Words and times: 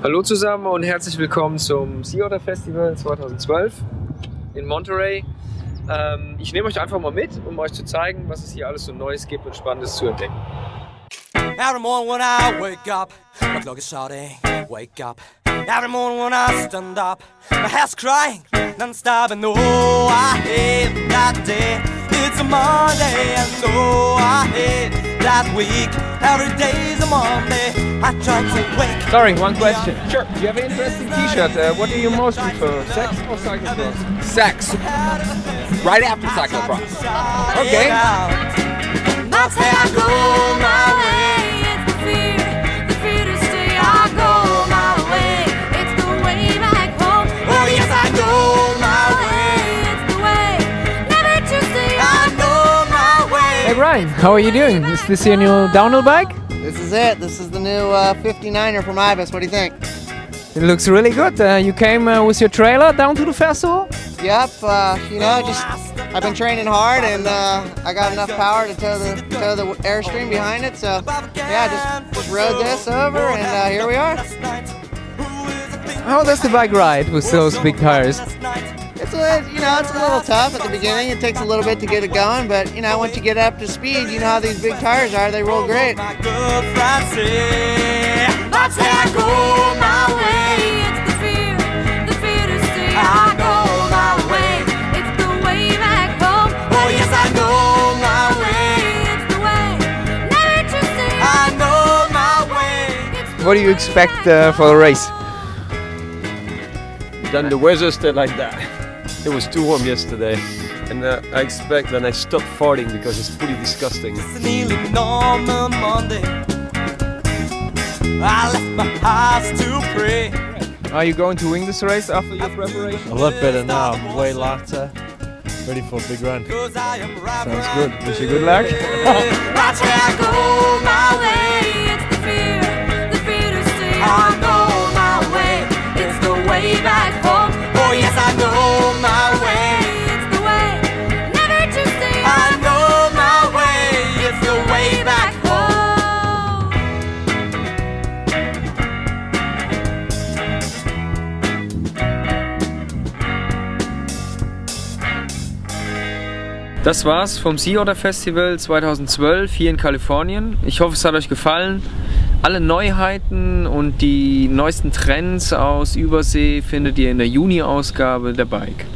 Hallo 0.00 0.22
zusammen 0.22 0.64
und 0.66 0.84
herzlich 0.84 1.18
willkommen 1.18 1.58
zum 1.58 2.04
Sea 2.04 2.26
Otter 2.26 2.38
Festival 2.38 2.96
2012 2.96 3.74
in 4.54 4.64
Monterey. 4.64 5.24
Ähm, 5.90 6.36
ich 6.38 6.52
nehme 6.52 6.68
euch 6.68 6.80
einfach 6.80 7.00
mal 7.00 7.10
mit, 7.10 7.30
um 7.44 7.58
euch 7.58 7.72
zu 7.72 7.84
zeigen, 7.84 8.28
was 8.28 8.44
es 8.44 8.52
hier 8.52 8.68
alles 8.68 8.84
so 8.84 8.92
Neues 8.92 9.26
gibt 9.26 9.44
und 9.44 9.56
Spannendes 9.56 9.96
zu 9.96 10.06
entdecken. 10.06 10.36
Every 11.34 11.80
morning 11.80 12.08
when 12.08 12.20
I 12.20 12.60
wake 12.60 12.88
up, 12.88 13.12
my 13.40 13.58
clock 13.58 13.78
is 13.78 13.88
shouting, 13.88 14.30
wake 14.68 15.04
up. 15.04 15.20
Every 15.44 15.88
morning 15.88 16.20
when 16.20 16.32
I 16.32 16.68
stand 16.68 16.96
up, 16.96 17.24
my 17.50 17.66
head's 17.66 17.96
crying, 17.96 18.44
non-stop. 18.78 19.32
And 19.32 19.44
oh, 19.44 19.56
I 19.56 20.38
hate 20.44 21.08
that 21.08 21.44
day. 21.44 21.97
It's 22.26 22.40
a 22.40 22.44
Monday, 22.44 23.34
and 23.36 23.50
oh, 23.64 24.16
I 24.18 24.46
hate 24.48 24.90
that 25.22 25.46
week. 25.56 25.90
Every 26.22 26.50
day's 26.58 27.02
a 27.02 27.06
Monday. 27.06 27.72
I 28.02 28.12
try 28.22 28.42
to 28.42 28.78
wake. 28.78 29.10
Sorry, 29.10 29.34
one 29.34 29.56
question. 29.56 29.94
Sure. 30.10 30.24
You 30.40 30.46
have 30.48 30.56
an 30.56 30.70
interesting 30.70 31.08
T-shirt. 31.08 31.56
Uh, 31.56 31.74
what 31.74 31.88
do 31.88 31.98
you 31.98 32.10
most 32.10 32.38
prefer, 32.38 32.84
sex 32.86 33.18
or 33.22 33.36
cyclocross? 33.36 34.22
Sex. 34.22 34.74
Right 35.84 36.02
after 36.02 36.26
cyclocross. 36.28 36.82
Okay. 37.66 37.88
My 53.78 53.94
way. 53.94 54.00
Hey 54.00 54.04
Brian, 54.04 54.08
how 54.08 54.32
are 54.32 54.40
you 54.40 54.50
doing? 54.50 54.84
Is 54.84 55.06
this 55.06 55.26
your 55.26 55.36
new 55.36 55.72
downhill 55.72 56.02
bike? 56.02 56.34
This 56.48 56.78
is 56.78 56.92
it. 56.92 57.18
This 57.20 57.40
is 57.40 57.50
the 57.50 57.60
new 57.60 57.90
uh, 57.90 58.14
59er 58.14 58.82
from 58.84 58.98
Ibis. 58.98 59.32
What 59.32 59.40
do 59.40 59.46
you 59.46 59.50
think? 59.50 59.74
It 60.56 60.62
looks 60.62 60.88
really 60.88 61.10
good. 61.10 61.40
Uh, 61.40 61.56
you 61.56 61.72
came 61.72 62.08
uh, 62.08 62.24
with 62.24 62.40
your 62.40 62.50
trailer 62.50 62.92
down 62.92 63.14
to 63.16 63.24
the 63.24 63.32
festival? 63.32 63.88
Yep. 64.22 64.50
Uh, 64.62 64.98
you 65.10 65.20
know, 65.20 65.42
just 65.46 65.64
I've 66.14 66.22
been 66.22 66.34
training 66.34 66.66
hard, 66.66 67.04
and 67.04 67.26
uh, 67.26 67.64
I 67.84 67.94
got 67.94 68.12
enough 68.12 68.30
power 68.30 68.66
to 68.66 68.74
tow 68.74 68.98
the 68.98 69.14
tow 69.30 69.54
the 69.54 69.64
airstream 69.84 70.28
behind 70.30 70.64
it. 70.64 70.76
So 70.76 71.02
yeah, 71.34 71.68
just 71.68 72.14
just 72.14 72.30
rode 72.32 72.64
this 72.64 72.88
over, 72.88 73.18
and 73.18 73.46
uh, 73.46 73.68
here 73.68 73.86
we 73.86 73.94
are. 73.94 74.16
How 76.04 76.24
does 76.24 76.40
the 76.40 76.48
bike 76.48 76.72
ride 76.72 77.08
with 77.10 77.30
those 77.30 77.56
big 77.58 77.76
tires? 77.76 78.18
It's 79.10 79.16
a 79.16 79.40
you 79.54 79.60
know 79.60 79.78
it's 79.78 79.90
a 79.90 79.94
little 79.94 80.20
tough 80.20 80.54
at 80.54 80.62
the 80.62 80.68
beginning. 80.68 81.08
It 81.08 81.18
takes 81.18 81.40
a 81.40 81.44
little 81.44 81.64
bit 81.64 81.80
to 81.80 81.86
get 81.86 82.04
it 82.04 82.12
going, 82.12 82.46
but 82.46 82.74
you 82.74 82.82
know 82.82 82.98
once 82.98 83.16
you 83.16 83.22
get 83.22 83.38
up 83.38 83.58
to 83.58 83.66
speed, 83.66 84.10
you 84.10 84.20
know 84.20 84.26
how 84.26 84.38
these 84.38 84.60
big 84.60 84.74
tires 84.80 85.14
are. 85.14 85.30
They 85.30 85.42
roll 85.42 85.64
great. 85.66 85.96
My 85.96 86.12
good 86.16 86.64
friend 86.76 87.04
say, 87.14 88.26
I 88.52 88.68
say 88.68 88.84
I 88.84 89.08
go 89.16 89.24
my 89.80 90.12
way. 90.12 90.84
It's 90.84 91.00
the 91.08 91.16
fear, 91.24 91.56
the 92.04 92.12
fear 92.20 92.46
to 92.52 92.58
stay. 92.68 92.92
I 92.92 93.32
go 93.40 93.88
my 93.88 94.12
way. 94.28 94.60
It's 95.00 95.12
the 95.16 95.28
way 95.40 95.72
back 95.80 96.20
home. 96.20 96.52
Oh 96.76 96.88
yes, 96.92 97.08
I 97.08 97.32
know 97.32 97.96
my 98.04 98.28
way. 98.44 99.08
It's 99.08 99.24
the 99.32 99.40
way, 99.40 99.72
never 100.28 100.68
to 100.68 100.80
stay. 100.84 101.16
I 101.16 101.48
know 101.56 102.12
my 102.12 102.44
way. 102.52 102.92
It's 103.22 103.32
the 103.40 103.46
What 103.46 103.54
do 103.54 103.60
you 103.60 103.70
expect 103.70 104.26
uh, 104.26 104.52
for 104.52 104.68
the 104.68 104.76
race? 104.76 105.08
then 107.32 107.48
the 107.48 107.56
weather 107.56 107.90
stayed 107.90 108.14
like 108.14 108.34
that. 108.36 108.77
It 109.24 109.30
was 109.30 109.48
too 109.48 109.64
warm 109.64 109.84
yesterday, 109.84 110.36
and 110.90 111.04
uh, 111.04 111.20
I 111.34 111.40
expect 111.42 111.90
that 111.90 112.04
I 112.04 112.12
stop 112.12 112.40
farting 112.40 112.90
because 112.92 113.18
it's 113.18 113.36
pretty 113.36 113.54
disgusting. 113.54 114.16
It's 114.16 114.36
a 114.36 114.40
nearly 114.40 114.76
normal 114.90 115.68
Monday. 115.70 116.22
I 118.22 118.50
left 118.52 118.64
my 118.76 118.86
house 118.98 119.48
to 119.60 119.80
pray. 119.94 120.32
Are 120.92 121.04
you 121.04 121.14
going 121.14 121.36
to 121.38 121.50
win 121.50 121.66
this 121.66 121.82
race 121.82 122.10
after 122.10 122.34
your 122.34 122.48
preparation? 122.48 123.10
A 123.10 123.14
lot 123.14 123.32
better 123.40 123.64
now. 123.64 123.92
I'm 123.92 124.14
way 124.14 124.32
lighter. 124.32 124.90
Ready 125.66 125.82
for 125.82 126.00
a 126.00 126.08
big 126.08 126.20
run. 126.22 126.44
Cause 126.46 126.76
I 126.76 126.98
am 126.98 127.20
right 127.20 127.44
Sounds 127.44 127.66
good. 127.74 128.08
Wish 128.08 128.20
you 128.20 128.28
good 128.28 128.42
luck. 128.42 128.66
Das 156.84 157.04
war's 157.04 157.38
vom 157.38 157.58
Sea 157.58 157.80
Otter 157.80 157.96
Festival 157.96 158.58
2012 158.58 159.52
hier 159.52 159.70
in 159.70 159.76
Kalifornien. 159.76 160.56
Ich 160.64 160.80
hoffe, 160.80 160.94
es 160.94 161.04
hat 161.04 161.14
euch 161.14 161.28
gefallen. 161.28 161.82
Alle 162.40 162.60
Neuheiten 162.60 163.66
und 163.66 164.00
die 164.00 164.46
neuesten 164.46 164.92
Trends 164.92 165.52
aus 165.52 165.96
Übersee 165.96 166.62
findet 166.62 166.96
ihr 166.98 167.10
in 167.10 167.18
der 167.18 167.26
Juni-Ausgabe 167.26 168.32
der 168.32 168.44
Bike. 168.44 168.86